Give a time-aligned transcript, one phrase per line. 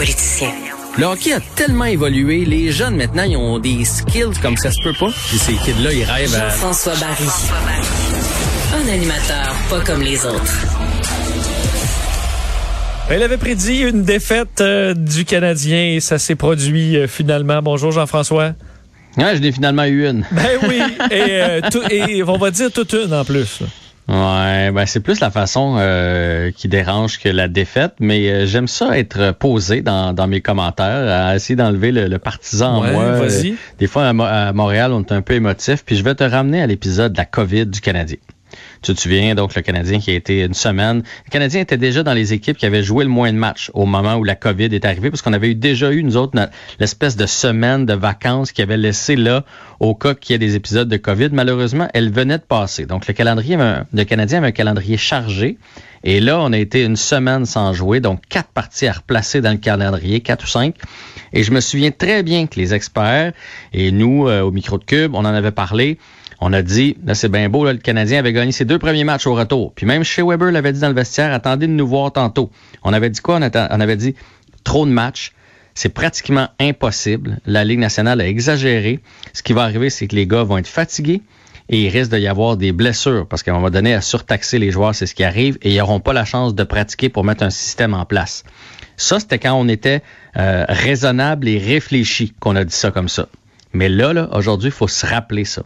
[0.00, 0.48] politicien.
[0.96, 4.82] Le hockey a tellement évolué, les jeunes maintenant, ils ont des skills comme ça se
[4.82, 5.10] peut pas.
[5.28, 6.48] Puis ces kids-là, ils rêvent à...
[6.48, 7.26] Jean-François Barry.
[8.74, 10.66] Un animateur pas comme les autres.
[13.10, 17.60] Elle avait prédit une défaite euh, du Canadien et ça s'est produit euh, finalement.
[17.60, 18.52] Bonjour Jean-François.
[19.18, 20.24] Ouais, je n'ai finalement eu une.
[20.32, 20.80] Ben oui,
[21.10, 23.58] et, euh, tout- et on va dire toute une en plus.
[24.08, 28.66] Ouais, ben c'est plus la façon euh, qui dérange que la défaite, mais euh, j'aime
[28.66, 32.92] ça être posé dans, dans mes commentaires, à essayer d'enlever le, le partisan Ouais, en
[32.92, 33.12] moi.
[33.12, 33.50] vas-y.
[33.52, 36.16] Euh, Des fois à, Mo- à Montréal, on est un peu émotif, puis je vais
[36.16, 38.16] te ramener à l'épisode de la COVID du Canadien.
[38.82, 41.02] Tu te souviens, donc, le Canadien qui a été une semaine.
[41.26, 43.84] Le Canadien était déjà dans les équipes qui avaient joué le moins de matchs au
[43.84, 46.38] moment où la COVID est arrivée, parce qu'on avait eu déjà eu, nous autres,
[46.78, 49.44] l'espèce de semaine de vacances qui avait laissé là
[49.80, 51.28] au cas qu'il y ait des épisodes de COVID.
[51.32, 52.86] Malheureusement, elle venait de passer.
[52.86, 53.58] Donc, le calendrier,
[53.92, 55.58] le Canadien avait un calendrier chargé.
[56.02, 59.50] Et là, on a été une semaine sans jouer, donc quatre parties à replacer dans
[59.50, 60.76] le calendrier, quatre ou cinq.
[61.34, 63.34] Et je me souviens très bien que les experts
[63.74, 65.98] et nous, euh, au micro de Cube, on en avait parlé.
[66.40, 69.26] On a dit, là c'est bien beau, le Canadien avait gagné ses deux premiers matchs
[69.26, 69.72] au retour.
[69.74, 72.50] Puis même chez Weber l'avait dit dans le vestiaire, attendez de nous voir tantôt.
[72.82, 73.38] On avait dit quoi?
[73.38, 74.14] On avait dit
[74.64, 75.32] trop de matchs.
[75.74, 77.38] C'est pratiquement impossible.
[77.46, 79.00] La Ligue nationale a exagéré.
[79.32, 81.22] Ce qui va arriver, c'est que les gars vont être fatigués
[81.68, 84.70] et il risque d'y avoir des blessures parce qu'à un moment donné, à surtaxer les
[84.70, 87.44] joueurs, c'est ce qui arrive et ils n'auront pas la chance de pratiquer pour mettre
[87.44, 88.44] un système en place.
[88.96, 90.02] Ça, c'était quand on était
[90.36, 93.28] euh, raisonnable et réfléchi qu'on a dit ça comme ça.
[93.72, 95.62] Mais là, là aujourd'hui, il faut se rappeler ça.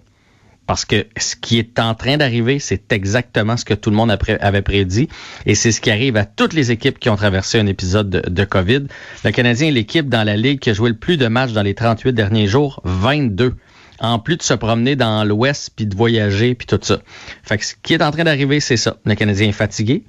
[0.66, 4.10] Parce que ce qui est en train d'arriver, c'est exactement ce que tout le monde
[4.10, 5.08] avait prédit.
[5.46, 8.28] Et c'est ce qui arrive à toutes les équipes qui ont traversé un épisode de,
[8.28, 8.84] de COVID.
[9.24, 11.62] Le Canadien est l'équipe dans la Ligue qui a joué le plus de matchs dans
[11.62, 13.54] les 38 derniers jours, 22.
[14.00, 16.98] En plus de se promener dans l'Ouest, puis de voyager, puis tout ça.
[17.42, 18.96] Fait que ce qui est en train d'arriver, c'est ça.
[19.04, 20.02] Le Canadien est fatigué.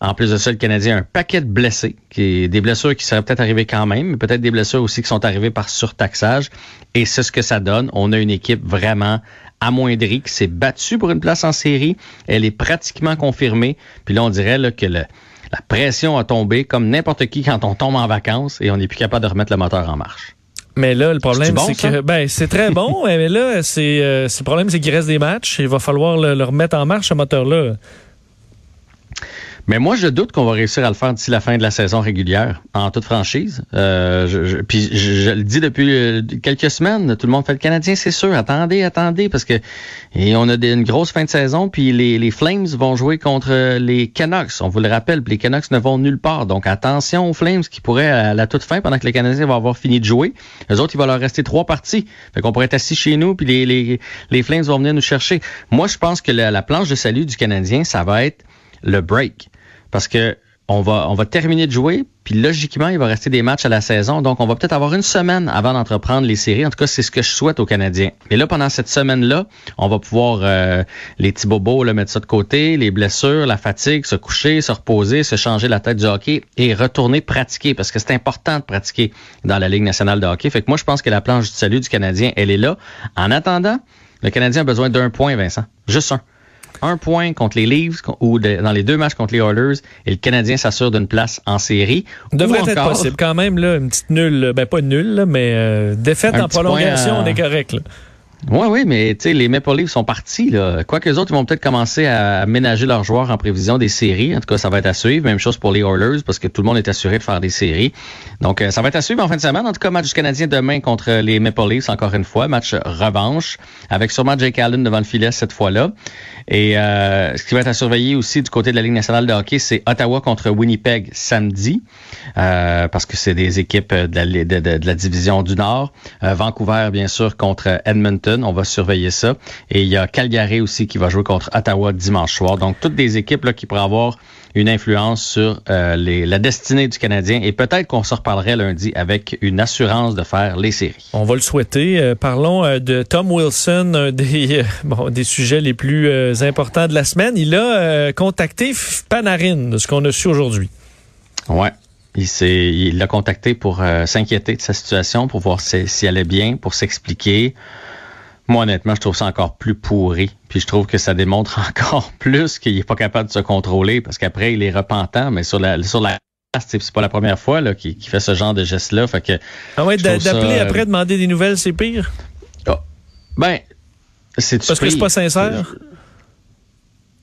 [0.00, 3.04] En plus de ça, le Canadien a un paquet de blessés, qui des blessures qui
[3.04, 6.50] seraient peut-être arrivées quand même, mais peut-être des blessures aussi qui sont arrivées par surtaxage.
[6.94, 7.88] Et c'est ce que ça donne.
[7.94, 9.20] On a une équipe vraiment
[9.60, 11.96] amoindrie qui s'est battue pour une place en série.
[12.26, 13.76] Elle est pratiquement confirmée.
[14.04, 15.04] Puis là, on dirait là, que le-
[15.52, 18.88] la pression a tombé comme n'importe qui quand on tombe en vacances et on n'est
[18.88, 20.36] plus capable de remettre le moteur en marche.
[20.78, 24.28] Mais là, le problème, C'est bon, que ben c'est très bon, mais là, c'est euh,
[24.28, 25.56] c'est le problème, c'est qu'il reste des matchs.
[25.58, 27.76] Il va falloir le, le remettre en marche ce moteur-là.
[29.68, 31.72] Mais moi, je doute qu'on va réussir à le faire d'ici la fin de la
[31.72, 33.62] saison régulière, en toute franchise.
[33.74, 37.44] Euh, je, je- puis je, je le dis depuis euh, quelques semaines, tout le monde
[37.44, 38.32] fait le Canadien, c'est sûr.
[38.32, 39.54] Attendez, attendez, parce que
[40.14, 43.18] et on a des- une grosse fin de saison, puis les, les Flames vont jouer
[43.18, 44.52] contre les Canucks.
[44.60, 46.46] On vous le rappelle, puis les Canucks ne vont nulle part.
[46.46, 49.56] Donc attention aux Flames qui pourraient à la toute fin, pendant que les Canadiens vont
[49.56, 50.32] avoir fini de jouer.
[50.70, 52.06] Les autres, il va leur rester trois parties.
[52.34, 54.00] Fait qu'on pourrait être assis chez nous, puis les, les,
[54.30, 55.40] les Flames vont venir nous chercher.
[55.72, 58.44] Moi, je pense que la planche de salut du Canadien, ça va être
[58.84, 59.48] le break.
[59.90, 60.36] Parce que
[60.68, 63.68] on va, on va terminer de jouer, puis logiquement, il va rester des matchs à
[63.68, 64.20] la saison.
[64.20, 66.66] Donc, on va peut-être avoir une semaine avant d'entreprendre les séries.
[66.66, 68.10] En tout cas, c'est ce que je souhaite aux Canadiens.
[68.30, 69.46] Et là, pendant cette semaine-là,
[69.78, 70.82] on va pouvoir, euh,
[71.18, 74.72] les petits bobos, là, mettre ça de côté, les blessures, la fatigue, se coucher, se
[74.72, 77.74] reposer, se changer la tête du hockey et retourner pratiquer.
[77.74, 79.12] Parce que c'est important de pratiquer
[79.44, 80.50] dans la Ligue nationale de hockey.
[80.50, 82.76] Fait que moi, je pense que la planche du salut du Canadien, elle est là.
[83.16, 83.78] En attendant,
[84.22, 85.64] le Canadien a besoin d'un point, Vincent.
[85.86, 86.20] Juste un
[86.82, 90.10] un point contre les Leafs ou de- dans les deux matchs contre les Oilers et
[90.10, 92.04] le Canadien s'assure d'une place en série.
[92.32, 96.34] Devrait être possible quand même, là, une petite nulle, ben pas nulle, mais euh, défaite
[96.40, 97.72] en prolongation, point à- on est correct.
[97.72, 97.80] Là.
[98.50, 100.50] Oui, oui, mais tu sais, les Maple Leafs sont partis.
[100.50, 100.84] Là.
[100.84, 104.36] Quoique les autres, ils vont peut-être commencer à ménager leurs joueurs en prévision des séries.
[104.36, 105.24] En tout cas, ça va être à suivre.
[105.24, 107.48] Même chose pour les Oilers, parce que tout le monde est assuré de faire des
[107.48, 107.92] séries.
[108.40, 109.66] Donc, euh, ça va être à suivre en fin de semaine.
[109.66, 112.46] En tout cas, match du Canadien demain contre les Maple Leafs, encore une fois.
[112.46, 113.58] Match revanche,
[113.90, 115.92] avec sûrement Jake Allen devant le filet cette fois-là.
[116.46, 119.26] Et euh, ce qui va être à surveiller aussi du côté de la Ligue nationale
[119.26, 121.82] de hockey, c'est Ottawa contre Winnipeg samedi,
[122.36, 125.92] euh, parce que c'est des équipes de la division du Nord.
[126.22, 128.25] Euh, Vancouver, bien sûr, contre Edmonton.
[128.26, 129.34] On va surveiller ça.
[129.70, 132.58] Et il y a Calgary aussi qui va jouer contre Ottawa dimanche soir.
[132.58, 134.18] Donc, toutes des équipes là, qui pourraient avoir
[134.54, 137.40] une influence sur euh, les, la destinée du Canadien.
[137.42, 141.10] Et peut-être qu'on se reparlerait lundi avec une assurance de faire les séries.
[141.12, 142.00] On va le souhaiter.
[142.00, 146.94] Euh, parlons euh, de Tom Wilson, un des, bon, des sujets les plus importants de
[146.94, 147.34] la semaine.
[147.36, 148.72] Il a contacté
[149.08, 150.70] Panarin, de ce qu'on a su aujourd'hui.
[151.48, 151.70] Ouais.
[152.16, 156.24] Il l'a contacté pour euh, s'inquiéter de sa situation, pour voir si, si elle allait
[156.24, 157.54] bien, pour s'expliquer.
[158.48, 160.30] Moi, honnêtement, je trouve ça encore plus pourri.
[160.48, 164.00] Puis je trouve que ça démontre encore plus qu'il est pas capable de se contrôler
[164.00, 166.18] parce qu'après, il est repentant, mais sur la, sur la
[166.60, 169.06] c'est pas la première fois qu'il, fait ce genre de geste-là.
[169.06, 169.32] Fait que,
[169.76, 172.10] Ah ouais, d'appeler euh, après, demander des nouvelles, c'est pire?
[173.36, 173.58] ben,
[174.38, 175.74] c'est Parce que c'est pas sincère?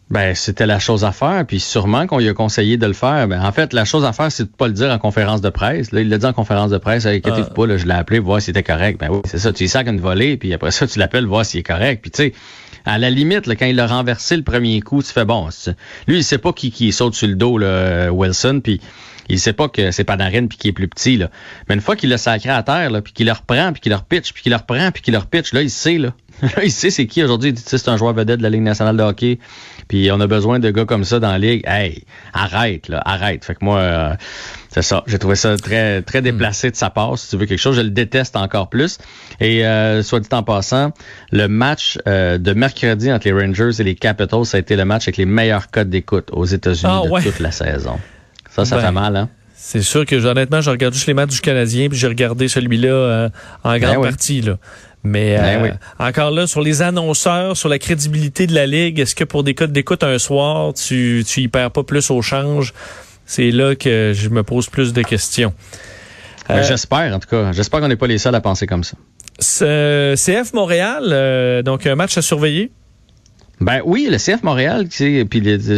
[0.10, 3.28] Ben, c'était la chose à faire, puis sûrement qu'on lui a conseillé de le faire.
[3.28, 5.50] Ben, en fait, la chose à faire, c'est de pas le dire en conférence de
[5.50, 5.92] presse.
[5.92, 7.54] Là, il l'a dit en conférence de presse, inquiétez-vous ah.
[7.54, 9.00] pas, là, je l'ai appelé, voir s'il était correct.
[9.00, 11.46] Ben oui, c'est ça, tu y sacs une volée, puis après ça, tu l'appelles, voir
[11.46, 12.02] s'il est correct.
[12.02, 12.34] Puis tu sais,
[12.86, 15.48] à la limite, là, quand il a renversé le premier coup, tu fais bon.
[16.08, 18.82] Lui, il sait pas qui, qui saute sur le dos, là, Wilson, puis
[19.30, 21.30] il sait pas que c'est Panarin puis qu'il est plus petit là.
[21.68, 23.92] Mais une fois qu'il l'a sacré à terre là, puis qu'il le reprend, puis qu'il
[23.92, 26.14] le repitch, puis qu'il le reprend, puis qu'il le repitch, là il sait là.
[26.42, 29.04] là il sait c'est qui aujourd'hui, c'est un joueur vedette de la Ligue nationale de
[29.04, 29.40] hockey.
[29.88, 31.64] Puis on a besoin de gars comme ça dans la ligue.
[31.66, 32.04] Hey,
[32.34, 33.44] arrête là, arrête.
[33.46, 34.16] Fait que moi euh,
[34.70, 36.26] c'est ça, j'ai trouvé ça très très hmm.
[36.26, 38.98] déplacé de sa part si tu veux quelque chose, je le déteste encore plus.
[39.40, 40.92] Et euh, soit dit en passant,
[41.32, 44.86] le match euh, de mercredi entre les Rangers et les Capitals, ça a été le
[44.86, 48.00] match avec les meilleurs codes d'écoute aux États-Unis ah, de toute la saison.
[48.54, 49.30] Ça, ça fait ben, mal, hein?
[49.56, 52.90] C'est sûr que honnêtement, je regarde juste les matchs du Canadien, puis j'ai regardé celui-là
[52.90, 53.30] euh,
[53.64, 54.42] en ben grande partie.
[54.42, 54.58] Là.
[55.04, 59.16] Mais ben euh, encore là, sur les annonceurs, sur la crédibilité de la Ligue, est-ce
[59.16, 62.74] que pour des codes d'écoute un soir, tu, tu y perds pas plus au change?
[63.26, 65.54] C'est là que je me pose plus de questions.
[66.50, 67.54] Euh, j'espère, en tout cas.
[67.54, 68.98] J'espère qu'on n'est pas les seuls à penser comme ça.
[69.40, 72.72] CF Montréal, donc un match à surveiller.
[73.62, 75.24] Ben oui, le CF Montréal, puis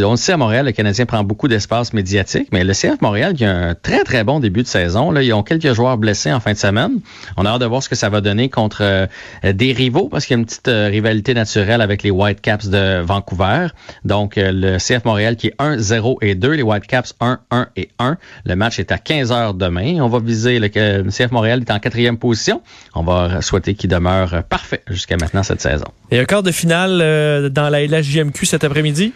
[0.02, 3.34] on le sait à Montréal, le Canadien prend beaucoup d'espace médiatique, mais le CF Montréal
[3.34, 5.10] qui a un très très bon début de saison.
[5.10, 7.00] Là, ils ont quelques joueurs blessés en fin de semaine.
[7.36, 9.06] On a hâte de voir ce que ça va donner contre euh,
[9.52, 13.02] des rivaux parce qu'il y a une petite euh, rivalité naturelle avec les Whitecaps de
[13.02, 13.68] Vancouver.
[14.04, 17.68] Donc euh, le CF Montréal qui est 1 0 et 2, les Whitecaps 1 1
[17.76, 18.16] et 1.
[18.46, 20.00] Le match est à 15 heures demain.
[20.00, 22.62] On va viser le, le CF Montréal est en quatrième position.
[22.94, 25.86] On va souhaiter qu'il demeure parfait jusqu'à maintenant cette saison.
[27.76, 29.12] La LHJMQ cet après-midi?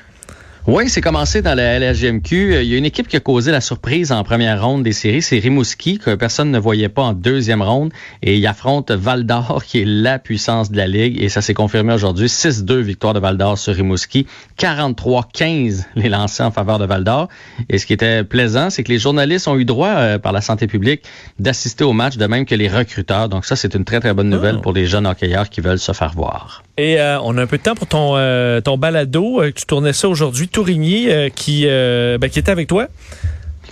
[0.67, 2.55] Oui, c'est commencé dans la LHGMQ.
[2.55, 4.93] Euh, il y a une équipe qui a causé la surprise en première ronde des
[4.93, 5.23] séries.
[5.23, 7.93] C'est Rimouski, que personne ne voyait pas en deuxième ronde.
[8.23, 11.21] Et il affronte Val d'Or, qui est la puissance de la Ligue.
[11.23, 12.27] Et ça s'est confirmé aujourd'hui.
[12.27, 14.27] 6-2 victoire de Val d'Or sur Rimouski.
[14.59, 17.29] 43-15 les lancés en faveur de Val d'Or.
[17.71, 20.43] Et ce qui était plaisant, c'est que les journalistes ont eu droit, euh, par la
[20.43, 21.05] santé publique,
[21.39, 23.31] d'assister au match, de même que les recruteurs.
[23.31, 24.61] Donc ça, c'est une très, très bonne nouvelle oh.
[24.61, 26.63] pour les jeunes hockeyeurs qui veulent se faire voir.
[26.81, 28.15] Et euh, on a un peu de temps pour ton,
[28.63, 29.43] ton balado.
[29.55, 32.89] tu tournais ça aujourd'hui Tourigny euh, qui, euh, ben, qui était avec toi.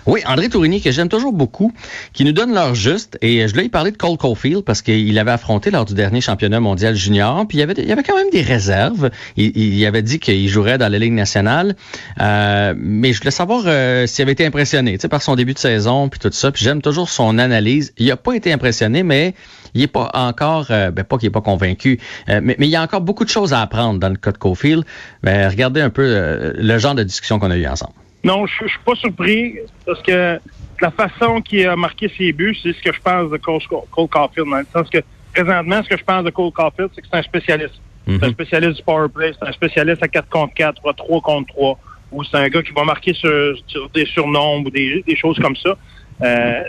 [0.04, 1.72] Oui, André Tourigny, que j'aime toujours beaucoup,
[2.12, 3.16] qui nous donne l'heure juste.
[3.22, 6.60] Et je lui ai de Cole Caulfield parce qu'il avait affronté lors du dernier championnat
[6.60, 7.46] mondial junior.
[7.48, 9.10] Puis il y avait, il y avait quand même des réserves.
[9.38, 11.76] Il, avait dit qu'il jouerait dans la Ligue nationale.
[12.20, 13.62] Euh, mais je voulais savoir
[14.06, 16.52] s'il avait été impressionné par son début de saison puis tout ça.
[16.52, 17.92] Puis j'aime toujours son analyse.
[17.96, 19.34] Il n'a pas été impressionné, mais
[19.74, 21.98] il est pas encore, euh, ben pas qu'il est pas convaincu,
[22.28, 24.38] euh, mais, il y a encore beaucoup de choses à apprendre dans le cas de
[24.38, 24.84] Cofield.
[25.22, 27.94] Ben, regardez un peu euh, le genre de discussion qu'on a eu ensemble.
[28.24, 29.56] Non, je, ne suis pas surpris
[29.86, 30.38] parce que
[30.80, 33.60] la façon qu'il a marqué ses buts, c'est ce que je pense de Cole,
[33.90, 34.98] Caulfield, dans le sens que
[35.32, 37.80] présentement, ce que je pense de Cole Caulfield, c'est que c'est un spécialiste.
[38.06, 38.32] C'est un mhm.
[38.32, 41.78] spécialiste du power play, c'est un spécialiste à 4 contre 4, 3 contre 3,
[42.10, 43.30] ou c'est un gars qui va marquer sur,
[43.92, 45.76] des surnombres ou des, des choses comme ça.
[46.22, 46.62] Euh,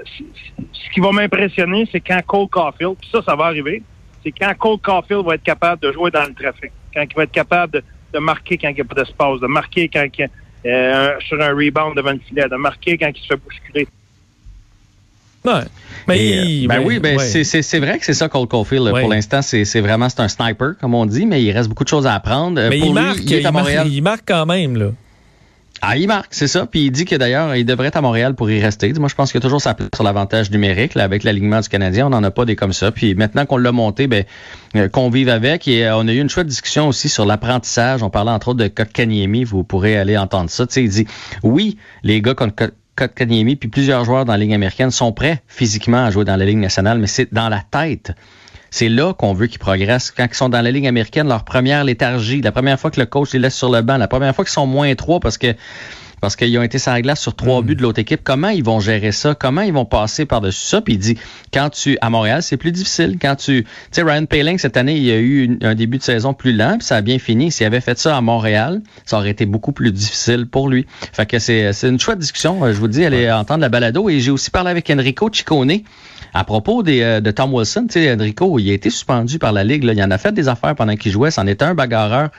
[0.72, 3.82] ce qui va m'impressionner, c'est quand Cole Caulfield, puis ça, ça va arriver,
[4.24, 7.24] c'est quand Cole Caulfield va être capable de jouer dans le trafic, quand il va
[7.24, 7.82] être capable
[8.14, 10.30] de, marquer quand il n'y a pas d'espace, de marquer quand il,
[10.66, 13.88] euh, sur un rebound devant le filet, de marquer quand il se fait bousculer.
[15.46, 15.64] Ouais.
[16.08, 18.90] Mais, ben oui, ben c'est vrai que c'est ça Cole Caulfield.
[18.90, 21.90] Pour l'instant, c'est vraiment c'est un sniper, comme on dit, mais il reste beaucoup de
[21.90, 22.62] choses à apprendre.
[22.70, 24.76] Mais il, marque, il marque quand même.
[24.76, 24.92] là.
[25.82, 26.66] Ah, il marque, c'est ça.
[26.66, 28.92] Puis il dit que d'ailleurs, il devrait être à Montréal pour y rester.
[28.94, 30.96] Moi, je pense qu'il y a toujours sa place sur l'avantage numérique.
[30.96, 32.92] Là, avec l'alignement du Canadien, on n'en a pas des comme ça.
[32.92, 34.26] Puis maintenant qu'on l'a monté, ben,
[34.76, 35.68] euh, qu'on vive avec.
[35.68, 38.04] Et euh, on a eu une chouette discussion aussi sur l'apprentissage.
[38.04, 39.44] On parlait entre autres de Kotkaniemi.
[39.44, 40.66] Vous pourrez aller entendre ça.
[40.76, 41.08] Il dit,
[41.44, 42.52] oui, les gars comme
[43.00, 46.46] Kotkaniemi puis plusieurs joueurs dans la Ligue américaine sont prêts physiquement à jouer dans la
[46.46, 48.14] Ligue nationale, mais c'est dans la tête.
[48.72, 50.12] C'est là qu'on veut qu'ils progressent.
[50.12, 53.06] Quand ils sont dans la ligne américaine, leur première léthargie, la première fois que le
[53.06, 55.56] coach les laisse sur le banc, la première fois qu'ils sont moins trois parce que
[56.22, 57.66] parce qu'ils ont été la glace sur trois hmm.
[57.66, 58.22] buts de l'autre équipe.
[58.24, 59.36] Comment ils vont gérer ça?
[59.36, 60.82] Comment ils vont passer par-dessus ça?
[60.82, 61.18] Puis il dit,
[61.54, 63.18] quand tu, à Montréal, c'est plus difficile.
[63.22, 66.34] Quand tu, tu sais, Ryan Paling, cette année, il a eu un début de saison
[66.34, 67.52] plus lent, puis ça a bien fini.
[67.52, 70.86] S'il avait fait ça à Montréal, ça aurait été beaucoup plus difficile pour lui.
[71.14, 72.66] Fait que c'est, c'est une chouette discussion.
[72.72, 74.10] Je vous dis, allez entendre la balado.
[74.10, 75.80] Et j'ai aussi parlé avec Enrico Ciccone,
[76.34, 79.52] à propos des, euh, de Tom Wilson, tu sais, Enrico, il a été suspendu par
[79.52, 79.84] la Ligue.
[79.84, 79.94] Là.
[79.94, 81.32] Il en a fait des affaires pendant qu'il jouait.
[81.32, 82.30] C'en était un bagarreur.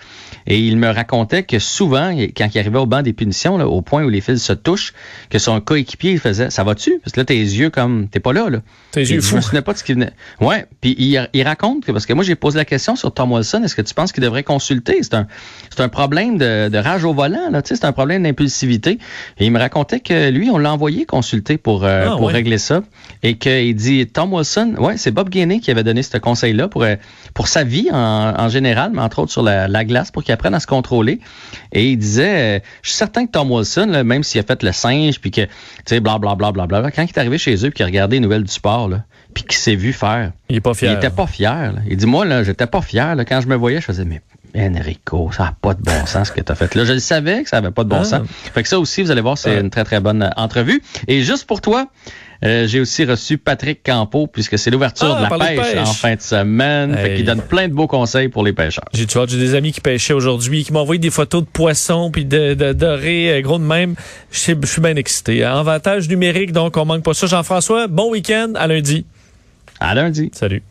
[0.47, 3.83] Et il me racontait que souvent, quand il arrivait au banc des punitions, là, au
[3.83, 4.95] point où les fils se touchent,
[5.29, 6.99] que son coéquipier il faisait Ça va-tu?
[7.03, 8.61] Parce que là, tes yeux comme t'es pas là, là.
[8.93, 9.39] Tes yeux fous.
[9.41, 10.13] Je me pas de ce qui venait.
[10.41, 13.33] Ouais, puis il, il, raconte que parce que moi j'ai posé la question sur Tom
[13.33, 14.99] Wilson, est-ce que tu penses qu'il devrait consulter?
[15.03, 15.27] C'est un
[15.71, 18.99] c'est un problème de, de, rage au volant, là, tu sais, c'est un problème d'impulsivité.
[19.39, 22.59] Et il me racontait que lui, on l'a envoyé consulter pour, euh, ah, pour régler
[22.59, 22.83] ça.
[23.23, 26.83] Et qu'il dit Tom Wilson, ouais, c'est Bob Gainey qui avait donné ce conseil-là pour,
[26.83, 26.97] euh,
[27.35, 30.33] pour sa vie en, en général, mais entre autres sur la, la glace, pour qu'il
[30.33, 31.21] apprenne à se contrôler.
[31.73, 34.73] Et il disait, euh, je suis certain que Tom Wilson, même s'il a fait le
[34.73, 35.51] singe, puis que, tu
[35.87, 38.17] sais, blablabla, bla, bla, bla, quand il est arrivé chez eux, puis qu'il a regardé
[38.17, 40.33] les nouvelles du sport, là, puis qu'il s'est vu faire.
[40.49, 40.93] Il est pas fier.
[40.93, 41.75] Il était pas fier.
[41.89, 43.15] Il dit, moi, là, j'étais pas fier.
[43.15, 44.21] Là, quand je me voyais, je faisais, mais
[44.57, 46.85] Enrico, ça n'a pas de bon sens ce que tu as fait là.
[46.85, 48.04] Je le savais que ça n'avait pas de bon ah.
[48.04, 48.28] sens.
[48.54, 50.83] Fait que ça aussi, vous allez voir, c'est une très, très bonne euh, entrevue.
[51.09, 51.88] Et juste pour toi,
[52.45, 56.14] euh, j'ai aussi reçu Patrick Campo, puisque c'est l'ouverture ah, de la pêche, en fin
[56.14, 56.97] de semaine.
[56.97, 58.87] Fait qu'il donne plein de beaux conseils pour les pêcheurs.
[58.95, 61.49] J'ai tu vois, j'ai des amis qui pêchaient aujourd'hui, qui m'ont envoyé des photos de
[61.49, 63.95] poissons puis de, de dorés, euh, gros de même.
[64.30, 65.45] Je suis bien excité.
[65.45, 67.26] Avantage numérique, donc on manque pas ça.
[67.26, 69.04] Jean-François, bon week-end, à lundi.
[69.78, 70.30] À lundi.
[70.33, 70.62] Salut.